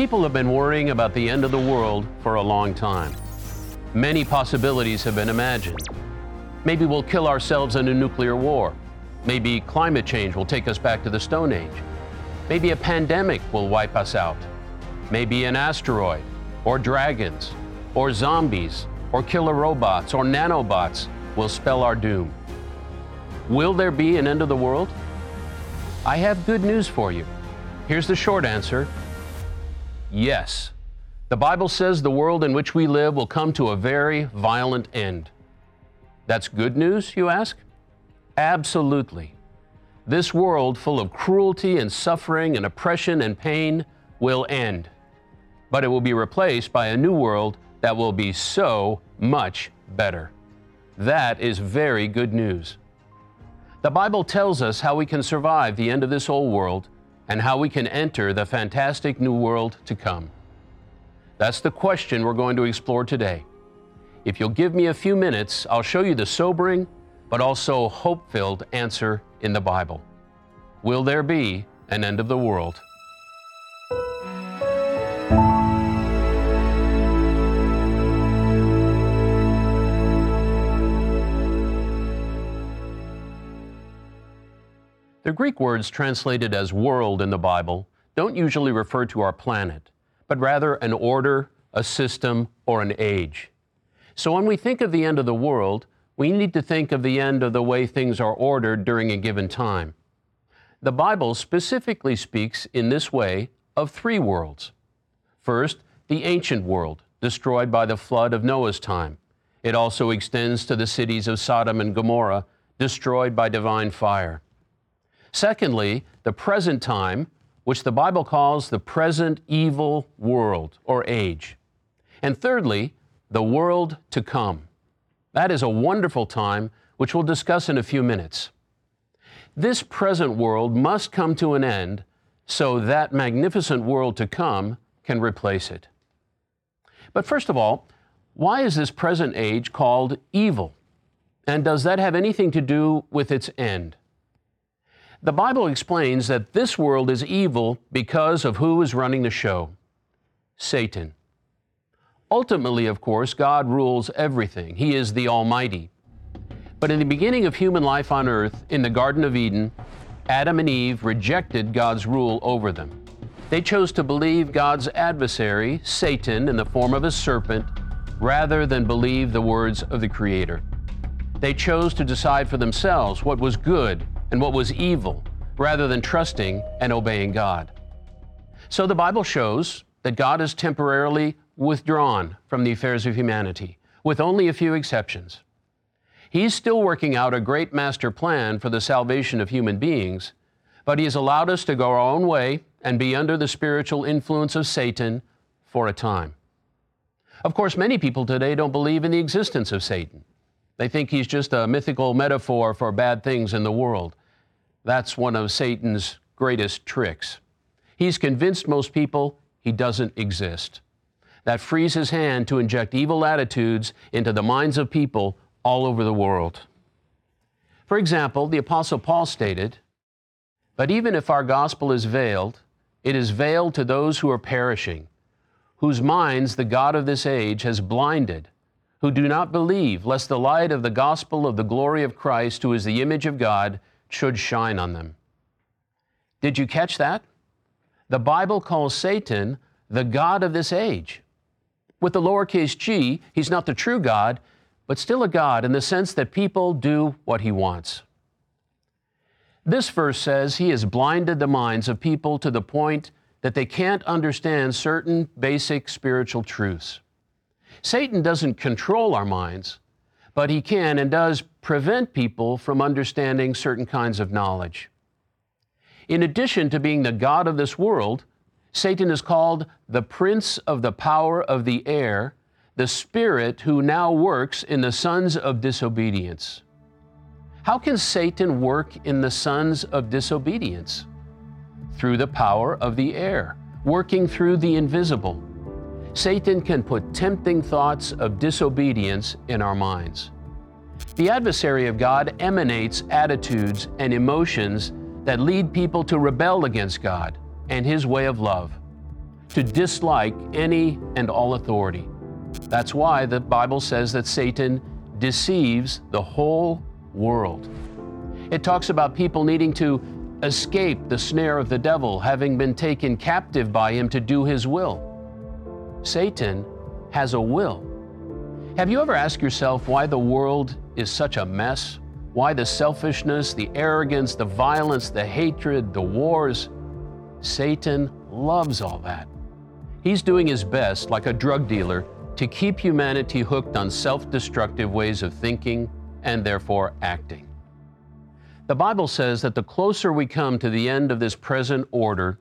[0.00, 3.14] People have been worrying about the end of the world for a long time.
[3.92, 5.78] Many possibilities have been imagined.
[6.64, 8.72] Maybe we'll kill ourselves in a nuclear war.
[9.26, 11.82] Maybe climate change will take us back to the Stone Age.
[12.48, 14.38] Maybe a pandemic will wipe us out.
[15.10, 16.22] Maybe an asteroid,
[16.64, 17.52] or dragons,
[17.94, 22.32] or zombies, or killer robots, or nanobots will spell our doom.
[23.50, 24.88] Will there be an end of the world?
[26.06, 27.26] I have good news for you.
[27.86, 28.88] Here's the short answer
[30.10, 30.70] yes.
[31.28, 34.88] The Bible says the world in which we live will come to a very violent
[34.92, 35.30] end.
[36.26, 37.56] That's good news, you ask?
[38.36, 39.34] Absolutely.
[40.06, 43.84] This world full of cruelty and suffering and oppression and pain
[44.18, 44.88] will end.
[45.70, 50.30] But it will be replaced by a new world that will be so much better.
[50.98, 52.76] That is very good news.
[53.82, 56.88] The Bible tells us how we can survive the end of this old world
[57.30, 60.28] and how we can enter the fantastic new world to come.
[61.38, 63.44] That's the question we're going to explore today.
[64.24, 66.86] If you'll give me a few minutes, I'll show you the sobering
[67.30, 70.02] but also hope filled answer in the Bible.
[70.82, 72.80] Will there be an end of the world?
[85.22, 89.90] The Greek words translated as world in the Bible don't usually refer to our planet,
[90.28, 93.50] but rather an order, a system, or an age.
[94.14, 97.02] So when we think of the end of the world, we need to think of
[97.02, 99.94] the end of the way things are ordered during a given time.
[100.80, 104.72] The Bible specifically speaks in this way of three worlds.
[105.42, 109.18] First, the ancient world, destroyed by the flood of Noah's time.
[109.62, 112.46] It also extends to the cities of Sodom and Gomorrah,
[112.78, 114.40] destroyed by divine fire.
[115.32, 117.28] Secondly, the present time,
[117.64, 121.56] which the Bible calls the present evil world or age.
[122.22, 122.94] And thirdly,
[123.30, 124.68] the world to come.
[125.32, 128.50] That is a wonderful time, which we'll discuss in a few minutes.
[129.56, 132.04] This present world must come to an end
[132.46, 135.88] so that magnificent world to come can replace it.
[137.12, 137.88] But first of all,
[138.34, 140.74] why is this present age called evil?
[141.46, 143.96] And does that have anything to do with its end?
[145.22, 149.68] The Bible explains that this world is evil because of who is running the show
[150.56, 151.12] Satan.
[152.30, 154.76] Ultimately, of course, God rules everything.
[154.76, 155.90] He is the Almighty.
[156.78, 159.70] But in the beginning of human life on earth, in the Garden of Eden,
[160.30, 163.04] Adam and Eve rejected God's rule over them.
[163.50, 167.66] They chose to believe God's adversary, Satan, in the form of a serpent,
[168.20, 170.62] rather than believe the words of the Creator.
[171.40, 175.24] They chose to decide for themselves what was good and what was evil,
[175.58, 177.70] rather than trusting and obeying God.
[178.68, 184.20] So the Bible shows that God is temporarily withdrawn from the affairs of humanity, with
[184.20, 185.40] only a few exceptions.
[186.30, 190.32] He's still working out a great master plan for the salvation of human beings,
[190.84, 194.04] but He has allowed us to go our own way and be under the spiritual
[194.04, 195.22] influence of Satan
[195.66, 196.34] for a time.
[197.44, 200.24] Of course, many people today don't believe in the existence of Satan.
[200.76, 204.16] They think he's just a mythical metaphor for bad things in the world.
[204.84, 207.38] That's one of Satan's greatest tricks.
[207.96, 210.80] He's convinced most people he doesn't exist
[211.44, 216.04] that frees his hand to inject evil attitudes into the minds of people all over
[216.04, 216.60] the world.
[217.86, 219.78] For example, the Apostle Paul stated,
[220.76, 222.60] But even if our gospel is veiled,
[223.02, 225.08] it is veiled to those who are perishing,
[225.76, 228.48] whose minds the God of this age has blinded,
[229.00, 232.62] who do not believe, lest the light of the gospel of the glory of Christ,
[232.62, 235.16] who is the image of God, should shine on them.
[236.40, 237.22] Did you catch that?
[238.08, 241.22] The Bible calls Satan the God of this age.
[242.00, 244.40] With the lowercase g, he's not the true God,
[244.86, 248.02] but still a God in the sense that people do what he wants.
[249.64, 253.10] This verse says he has blinded the minds of people to the point
[253.42, 257.00] that they can't understand certain basic spiritual truths.
[257.82, 259.78] Satan doesn't control our minds,
[260.40, 264.88] but he can and does prevent people from understanding certain kinds of knowledge.
[266.08, 268.24] In addition to being the God of this world,
[268.72, 272.36] Satan is called the prince of the power of the air,
[272.76, 276.62] the spirit who now works in the sons of disobedience.
[277.64, 281.04] How can Satan work in the sons of disobedience?
[281.98, 285.49] Through the power of the air, working through the invisible.
[286.14, 290.30] Satan can put tempting thoughts of disobedience in our minds.
[291.16, 294.92] The adversary of God emanates attitudes and emotions
[295.24, 298.72] that lead people to rebel against God and His way of love.
[299.50, 302.06] to dislike any and all authority.
[302.68, 304.80] That's why the Bible says that Satan
[305.18, 307.68] deceives the whole world.
[308.50, 310.00] It talks about people needing to
[310.42, 314.66] escape the snare of the devil, having been taken captive by him to do his
[314.66, 315.09] will.
[316.02, 316.64] Satan
[317.10, 317.84] has a will.
[318.76, 321.98] Have you ever asked yourself why the world is such a mess?
[322.32, 326.68] Why the selfishness, the arrogance, the violence, the hatred, the wars?
[327.40, 329.26] Satan loves all that.
[330.02, 332.06] He's doing his best, like a drug dealer,
[332.36, 335.90] to keep humanity hooked on self destructive ways of thinking
[336.22, 337.46] and therefore acting.
[338.66, 342.38] The Bible says that the closer we come to the end of this present order,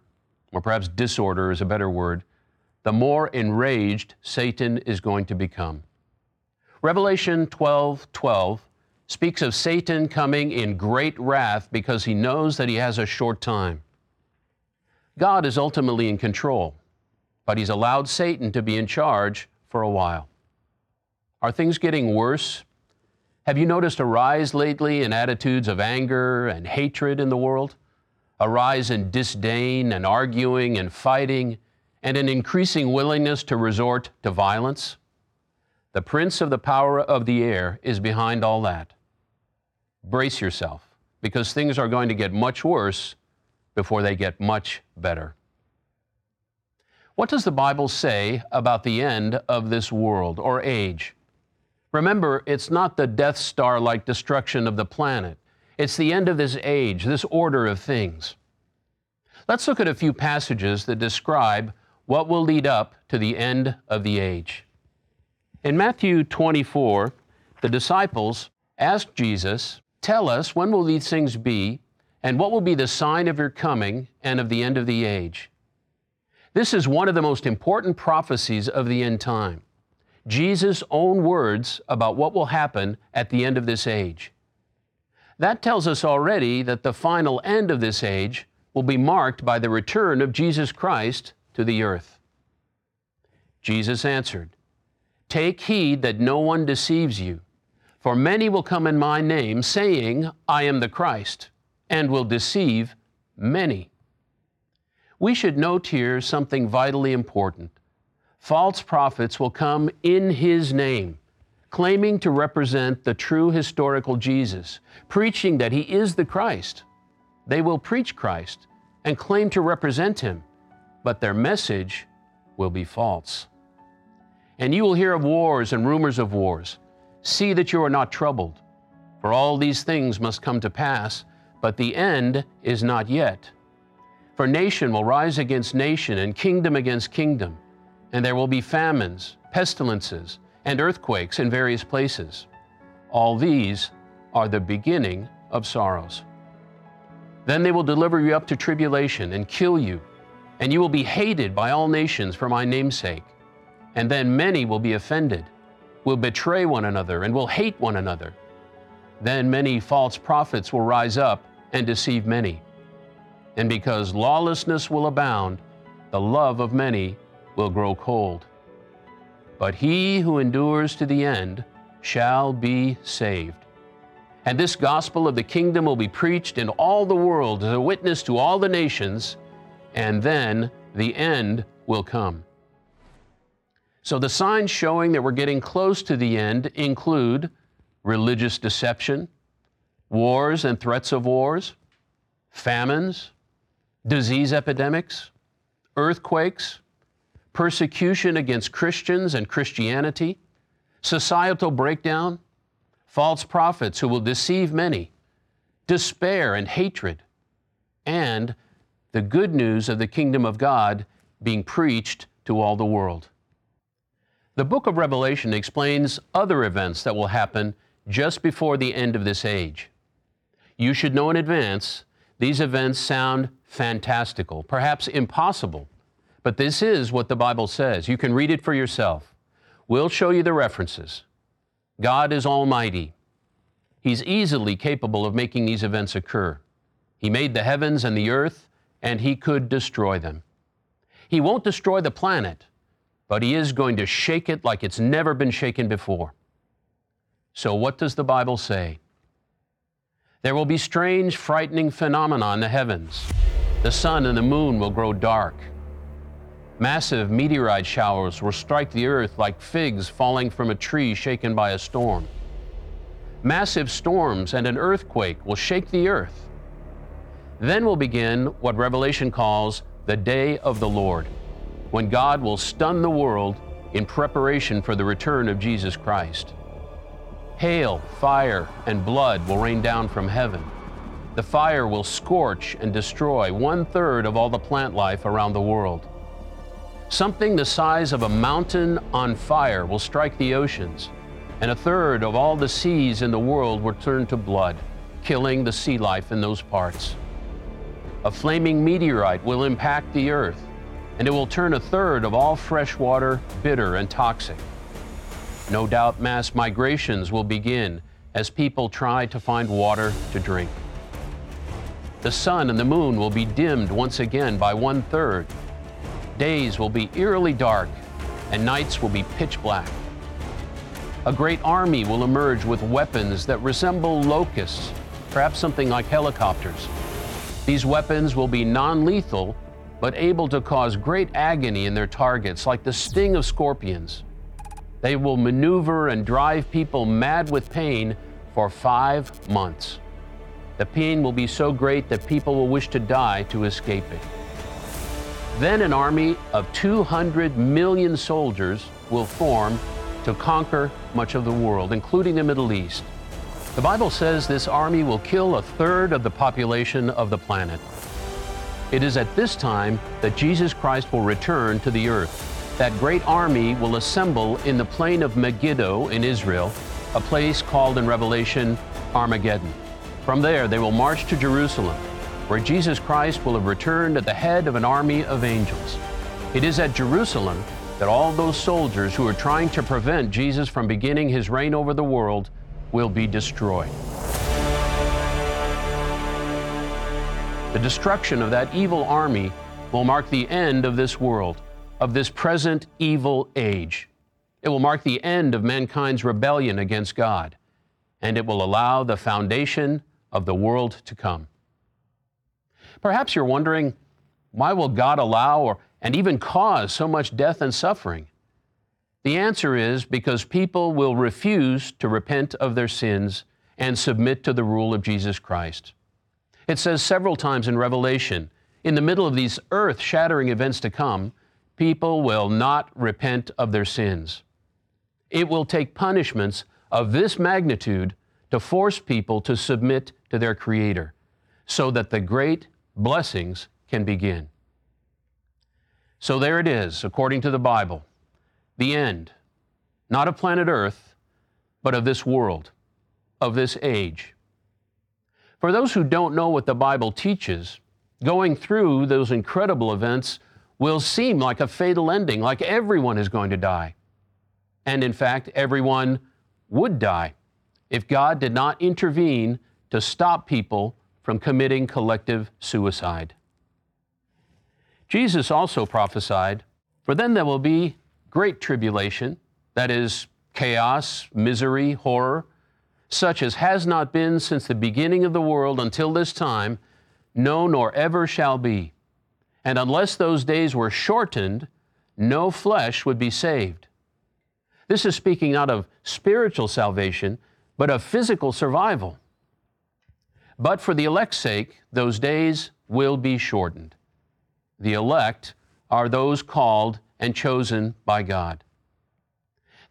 [0.54, 2.24] or perhaps disorder is a better word,
[2.84, 5.84] the more enraged Satan is going to become.
[6.82, 8.66] Revelation 12 12
[9.08, 13.42] speaks of Satan coming in great wrath because he knows that he has a short
[13.42, 13.82] time.
[15.18, 16.76] God is ultimately in control,
[17.46, 20.30] but he's allowed Satan to be in charge for a while.
[21.42, 22.64] Are things getting worse?
[23.48, 27.76] Have you noticed a rise lately in attitudes of anger and hatred in the world?
[28.40, 31.58] A rise in disdain and arguing and fighting,
[32.02, 34.98] and an increasing willingness to resort to violence?
[35.94, 38.94] The prince of the power of the air is behind all that.
[40.04, 40.88] Brace yourself,
[41.22, 43.16] because things are going to get much worse
[43.76, 45.36] before they get much better.
[47.16, 51.16] What does the Bible say about the end of this world or age?
[51.92, 55.38] Remember, it's not the Death Star like destruction of the planet.
[55.78, 58.36] It's the end of this age, this order of things.
[59.48, 61.74] Let's look at a few passages that describe
[62.10, 64.66] what will lead up to the end of the age.
[65.64, 67.14] In Matthew 24,
[67.62, 71.82] the disciples asked Jesus, Tell us, when will these things be,
[72.24, 75.06] and what will be the sign of your coming and of the end of the
[75.06, 75.52] age?
[76.56, 79.62] This is one of the most important prophecies of the end time.
[80.26, 84.34] Jesus' own words about what will happen at the end of this age.
[85.38, 89.60] That tells us already that the final end of this age will be marked by
[89.60, 92.20] the return of Jesus Christ to the earth.
[93.62, 94.56] Jesus answered,
[95.28, 97.42] Take heed that no one deceives you,
[98.00, 101.50] for many will come in my name, saying, I am the Christ,
[101.90, 102.96] and will deceive
[103.38, 103.90] many.
[105.20, 107.72] We should note here something vitally important.
[108.40, 111.20] False prophets will come in his name,
[111.70, 114.80] claiming to represent the true historical Jesus,
[115.10, 116.84] preaching that he is the Christ.
[117.46, 118.68] They will preach Christ
[119.04, 120.44] and claim to represent him,
[121.04, 122.08] but their message
[122.58, 123.48] will be false.
[124.60, 126.78] And you will hear of wars and rumors of wars.
[127.22, 128.62] See that you are not troubled,
[129.22, 131.26] for all these things must come to pass,
[131.62, 133.50] but the end is not yet.
[134.36, 137.58] For nation will rise against nation, and kingdom against kingdom,
[138.14, 142.48] and there will be famines, pestilences, and earthquakes in various places.
[143.10, 143.92] All these
[144.34, 146.24] are the beginning of sorrows.
[147.46, 150.00] Then they will deliver you up to tribulation and kill you,
[150.60, 153.24] and you will be hated by all nations for my name's sake.
[153.96, 155.46] And then many will be offended,
[156.04, 158.34] will betray one another, and will hate one another.
[159.22, 162.62] Then many false prophets will rise up and deceive many.
[163.58, 165.60] And because lawlessness will abound,
[166.12, 167.18] the love of many
[167.56, 168.46] will grow cold.
[169.58, 171.64] But he who endures to the end
[172.02, 173.66] shall be saved.
[174.46, 177.80] And this gospel of the kingdom will be preached in all the world as a
[177.80, 179.36] witness to all the nations,
[179.96, 182.44] and then the end will come.
[184.02, 187.50] So the signs showing that we're getting close to the end include
[188.04, 189.28] religious deception,
[190.10, 191.76] wars and threats of wars,
[192.50, 193.32] famines,
[194.08, 195.32] disease epidemics,
[195.98, 196.80] earthquakes,
[197.54, 200.38] persecution against Christians and Christianity,
[201.02, 202.40] societal breakdown,
[203.06, 205.12] false prophets who will deceive many,
[205.88, 207.22] despair and hatred,
[208.06, 208.56] and
[209.12, 211.06] the good news of the kingdom of God
[211.42, 213.30] being preached to all the world.
[214.56, 217.76] The book of Revelation explains other events that will happen
[218.08, 219.90] just before the end of this age.
[220.78, 222.06] You should know in advance
[222.40, 225.88] these events sound fantastical, perhaps impossible,
[226.42, 228.08] but this is what the Bible says.
[228.08, 229.36] You can read it for yourself.
[229.88, 231.24] We'll show you the references.
[232.00, 233.14] God is almighty.
[234.02, 236.60] He's easily capable of making these events occur.
[237.18, 238.69] He made the heavens and the earth,
[239.02, 240.44] and He could destroy them.
[241.30, 242.66] He won't destroy the planet,
[243.28, 246.34] but he is going to shake it like it's never been shaken before.
[247.54, 249.00] So, what does the Bible say?
[250.42, 253.24] There will be strange, frightening phenomena in the heavens.
[253.84, 255.56] The sun and the moon will grow dark.
[256.80, 261.72] Massive meteorite showers will strike the earth like figs falling from a tree shaken by
[261.72, 262.28] a storm.
[263.44, 266.49] Massive storms and an earthquake will shake the earth.
[267.60, 271.28] Then will begin what Revelation calls the day of the Lord,
[271.92, 273.58] when God will stun the world
[273.94, 276.54] in preparation for the return of Jesus Christ.
[277.58, 280.64] Hail, fire, and blood will rain down from heaven.
[281.36, 285.62] The fire will scorch and destroy one third of all the plant life around the
[285.62, 286.08] world.
[287.10, 291.10] Something the size of a mountain on fire will strike the oceans,
[291.60, 294.78] and a third of all the seas in the world will turn to blood,
[295.24, 297.16] killing the sea life in those parts.
[298.26, 300.62] A flaming meteorite will impact the earth,
[301.20, 304.58] and it will turn a third of all fresh water bitter and toxic.
[305.72, 308.02] No doubt mass migrations will begin
[308.34, 310.70] as people try to find water to drink.
[312.22, 315.48] The sun and the moon will be dimmed once again by one third,
[316.40, 317.90] Days will be eerily dark,
[318.52, 319.90] and nights will be pitch black.
[321.26, 324.94] A great army will emerge with weapons that resemble locusts,
[325.32, 326.88] perhaps something like helicopters.
[327.66, 329.56] These weapons will be non lethal,
[330.00, 334.24] but able to cause great agony in their targets, like the sting of scorpions.
[335.02, 338.18] They will maneuver and drive people mad with pain
[338.54, 340.00] for five months.
[340.78, 344.22] The pain will be so great that people will wish to die to escape it.
[345.60, 349.78] Then an army of 200 million soldiers will form
[350.24, 353.04] to conquer much of the world, including the Middle East.
[353.80, 357.80] The Bible says this army will kill a third of the population of the planet.
[358.92, 362.78] It is at this time that Jesus Christ will return to the earth.
[362.78, 366.74] That great army will assemble in the plain of Megiddo in Israel,
[367.16, 368.78] a place called in Revelation
[369.16, 369.74] Armageddon.
[370.26, 371.96] From there, they will march to Jerusalem
[372.50, 375.98] where Jesus Christ will have returned at the head of an army of angels.
[376.54, 377.64] It is at Jerusalem
[377.98, 381.94] that all those soldiers who are trying to prevent Jesus from beginning his reign over
[381.94, 382.50] the world
[382.92, 383.90] will be destroyed.
[387.74, 389.52] The destruction of that evil army
[389.92, 391.62] will mark the end of this world,
[392.00, 394.10] of this present evil age.
[394.64, 397.56] It will mark the end of mankind's rebellion against God,
[398.22, 401.48] and it will allow the foundation of the world to come.
[403.02, 403.94] Perhaps you're wondering,
[404.52, 408.28] why will God allow or, and even cause so much death and suffering?
[409.24, 413.44] The answer is because people will refuse to repent of their sins
[413.78, 415.94] and submit to the rule of Jesus Christ.
[416.68, 418.50] It says several times in Revelation,
[418.84, 421.34] in the middle of these earth shattering events to come,
[421.76, 424.44] people will not repent of their sins.
[425.30, 428.16] It will take punishments of this magnitude
[428.52, 431.14] to force people to submit to their Creator,
[431.66, 434.50] so that the great blessings can begin.
[436.20, 438.04] So there it is, according to the Bible,
[438.80, 439.32] the end,
[440.10, 441.14] not of planet Earth,
[441.84, 442.72] but of this world,
[443.40, 444.34] of this age.
[445.60, 447.80] For those who don't know what the Bible teaches,
[448.24, 450.40] going through those incredible events
[450.78, 453.96] will seem like a fatal ending, like everyone is going to die.
[454.86, 456.20] And in fact, everyone
[456.70, 457.34] would die
[457.90, 459.60] if God did not intervene
[459.90, 463.36] to stop people from committing collective suicide.
[465.10, 466.64] Jesus also prophesied,
[467.04, 467.98] For then there will be
[468.30, 469.38] great tribulation,
[469.76, 472.46] that is, chaos, misery, horror,
[473.10, 476.78] such as has not been since the beginning of the world until this time,
[477.34, 478.94] no, nor ever shall be.
[479.66, 481.68] And unless those days were shortened,
[482.18, 483.88] no flesh would be saved.
[484.88, 487.38] This is speaking not of spiritual salvation,
[487.78, 489.18] but of physical survival.
[490.58, 493.96] But for the elect's sake, those days will be shortened.
[494.80, 495.54] The elect
[495.90, 498.64] are those called and chosen by God.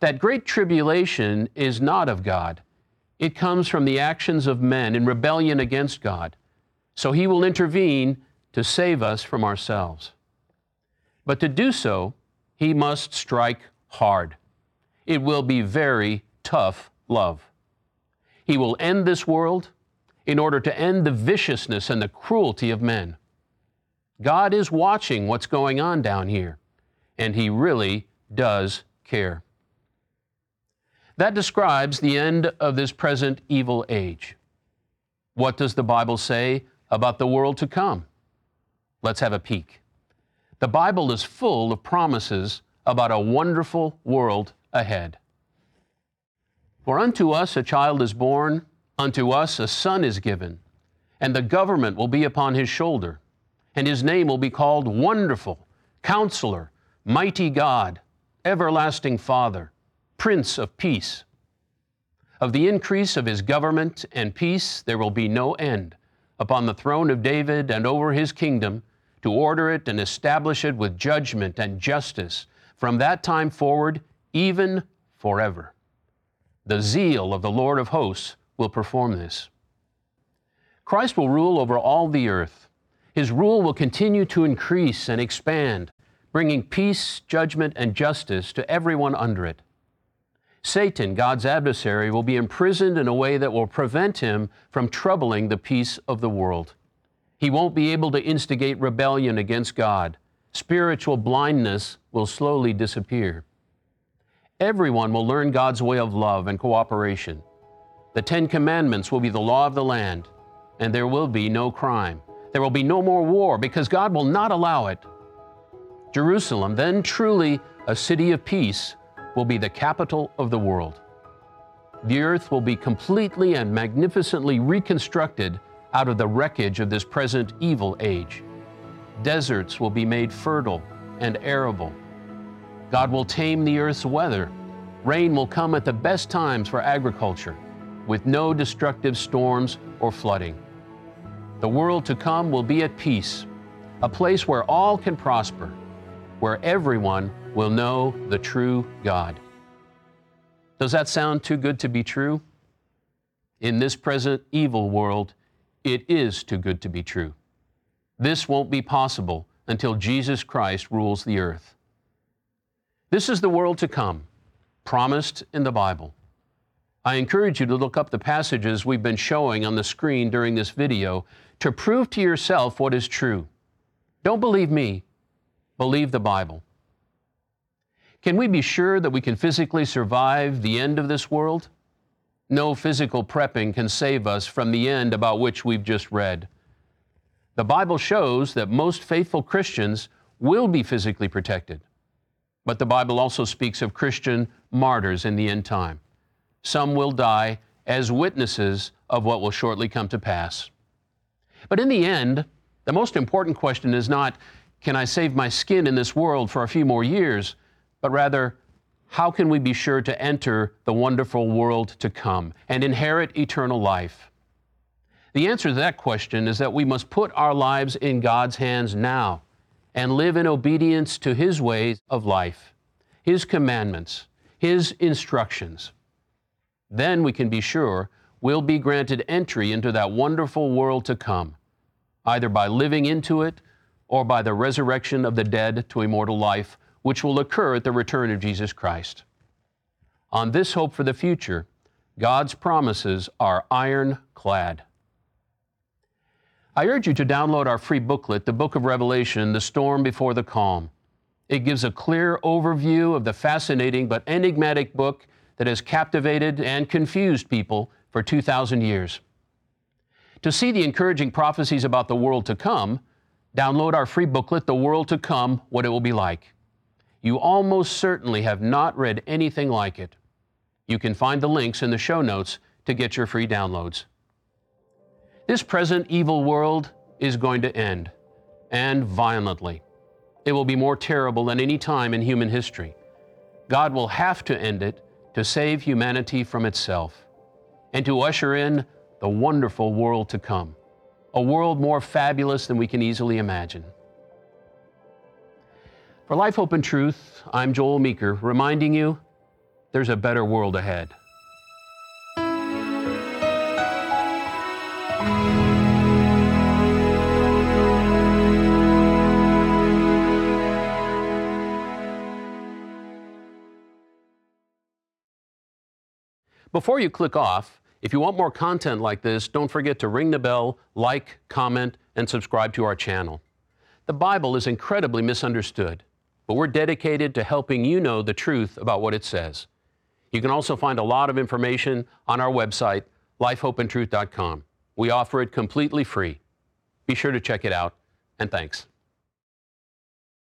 [0.00, 2.62] That great tribulation is not of God.
[3.18, 6.36] It comes from the actions of men in rebellion against God.
[6.94, 8.18] So he will intervene
[8.52, 10.12] to save us from ourselves.
[11.26, 12.14] But to do so,
[12.54, 14.36] he must strike hard.
[15.06, 17.42] It will be very tough love.
[18.44, 19.70] He will end this world
[20.26, 23.16] in order to end the viciousness and the cruelty of men.
[24.20, 26.58] God is watching what's going on down here,
[27.18, 29.42] and He really does care.
[31.16, 34.36] That describes the end of this present evil age.
[35.34, 38.06] What does the Bible say about the world to come?
[39.02, 39.80] Let's have a peek.
[40.60, 45.18] The Bible is full of promises about a wonderful world ahead.
[46.84, 48.64] For unto us a child is born
[48.98, 50.58] Unto us a son is given,
[51.20, 53.20] and the government will be upon his shoulder,
[53.76, 55.68] and his name will be called Wonderful,
[56.02, 56.72] Counselor,
[57.08, 58.02] Mighty God,
[58.44, 59.72] Everlasting Father,
[60.18, 61.24] Prince of Peace.
[62.38, 65.96] Of the increase of his government and peace there will be no end
[66.38, 68.82] upon the throne of David and over his kingdom,
[69.22, 72.44] to order it and establish it with judgment and justice
[72.76, 74.02] from that time forward,
[74.34, 74.82] even
[75.16, 75.72] forever.
[76.66, 79.48] The zeal of the Lord of hosts will perform this.
[80.84, 82.68] Christ will rule over all the earth.
[83.14, 85.90] His rule will continue to increase and expand,
[86.32, 89.62] bringing peace, judgment, and justice to everyone under it.
[90.62, 95.48] Satan, God's adversary, will be imprisoned in a way that will prevent him from troubling
[95.48, 96.74] the peace of the world.
[97.38, 100.18] He won't be able to instigate rebellion against God.
[100.52, 103.44] Spiritual blindness will slowly disappear.
[104.60, 107.42] Everyone will learn God's way of love and cooperation.
[108.14, 110.28] The Ten Commandments will be the law of the land,
[110.80, 112.20] and there will be no crime.
[112.52, 114.98] There will be no more war because God will not allow it.
[116.12, 118.96] Jerusalem, then truly a city of peace,
[119.36, 121.00] will be the capital of the world.
[122.04, 125.60] The earth will be completely and magnificently reconstructed
[125.94, 128.42] out of the wreckage of this present evil age.
[129.22, 130.82] Deserts will be made fertile
[131.20, 131.92] and arable.
[132.90, 134.50] God will tame the earth's weather.
[135.04, 137.56] Rain will come at the best times for agriculture,
[138.06, 140.56] with no destructive storms or flooding.
[141.60, 143.46] The world to come will be at peace,
[144.02, 145.72] a place where all can prosper,
[146.40, 149.38] where everyone will know the true God.
[150.78, 152.40] Does that sound too good to be true?
[153.60, 155.34] In this present evil world,
[155.82, 157.34] it is too good to be true.
[158.18, 161.74] This won't be possible until Jesus Christ rules the earth.
[163.10, 164.22] This is the world to come,
[164.84, 166.14] promised in the Bible.
[167.04, 170.54] I encourage you to look up the passages we've been showing on the screen during
[170.54, 171.24] this video
[171.60, 173.48] to prove to yourself what is true.
[174.24, 175.04] Don't believe me,
[175.78, 176.62] believe the Bible.
[178.20, 181.68] Can we be sure that we can physically survive the end of this world?
[182.50, 186.48] No physical prepping can save us from the end about which we've just read.
[187.54, 190.08] The Bible shows that most faithful Christians
[190.40, 191.80] will be physically protected.
[192.64, 196.00] But the Bible also speaks of Christian martyrs in the end time.
[196.62, 200.70] Some will die as witnesses of what will shortly come to pass.
[201.68, 202.44] But in the end,
[202.84, 204.36] the most important question is not,
[204.80, 207.56] can I save my skin in this world for a few more years?
[208.00, 208.56] But rather,
[209.08, 213.80] how can we be sure to enter the wonderful world to come and inherit eternal
[213.80, 214.30] life?
[215.32, 218.94] The answer to that question is that we must put our lives in God's hands
[218.94, 219.42] now
[219.94, 222.72] and live in obedience to His ways of life,
[223.22, 224.26] His commandments,
[224.58, 225.92] His instructions.
[226.90, 228.10] Then we can be sure
[228.40, 231.56] we'll be granted entry into that wonderful world to come,
[232.24, 233.60] either by living into it
[234.08, 237.92] or by the resurrection of the dead to immortal life which will occur at the
[237.92, 239.24] return of Jesus Christ.
[240.32, 241.66] On this hope for the future,
[242.18, 244.82] God's promises are ironclad.
[246.74, 250.34] I urge you to download our free booklet, The Book of Revelation The Storm Before
[250.34, 250.90] the Calm.
[251.48, 256.88] It gives a clear overview of the fascinating but enigmatic book that has captivated and
[256.88, 259.20] confused people for 2,000 years.
[260.42, 263.00] To see the encouraging prophecies about the world to come,
[263.58, 266.54] download our free booklet, The World to Come What It Will Be Like.
[267.22, 270.14] You almost certainly have not read anything like it.
[270.86, 274.04] You can find the links in the show notes to get your free downloads.
[275.48, 278.12] This present evil world is going to end,
[278.70, 279.82] and violently.
[280.44, 282.94] It will be more terrible than any time in human history.
[283.68, 287.24] God will have to end it to save humanity from itself
[287.92, 288.86] and to usher in
[289.20, 290.76] the wonderful world to come,
[291.38, 293.84] a world more fabulous than we can easily imagine.
[296.26, 299.20] For Life, Hope, and Truth, I'm Joel Meeker, reminding you
[299.92, 301.14] there's a better world ahead.
[316.72, 320.30] Before you click off, if you want more content like this, don't forget to ring
[320.30, 323.40] the bell, like, comment, and subscribe to our channel.
[324.06, 326.04] The Bible is incredibly misunderstood
[326.48, 329.68] but we're dedicated to helping you know the truth about what it says.
[330.32, 333.02] You can also find a lot of information on our website,
[333.38, 334.64] lifehopeandtruth.com.
[334.96, 336.40] We offer it completely free.
[337.06, 337.94] Be sure to check it out,
[338.38, 338.86] and thanks.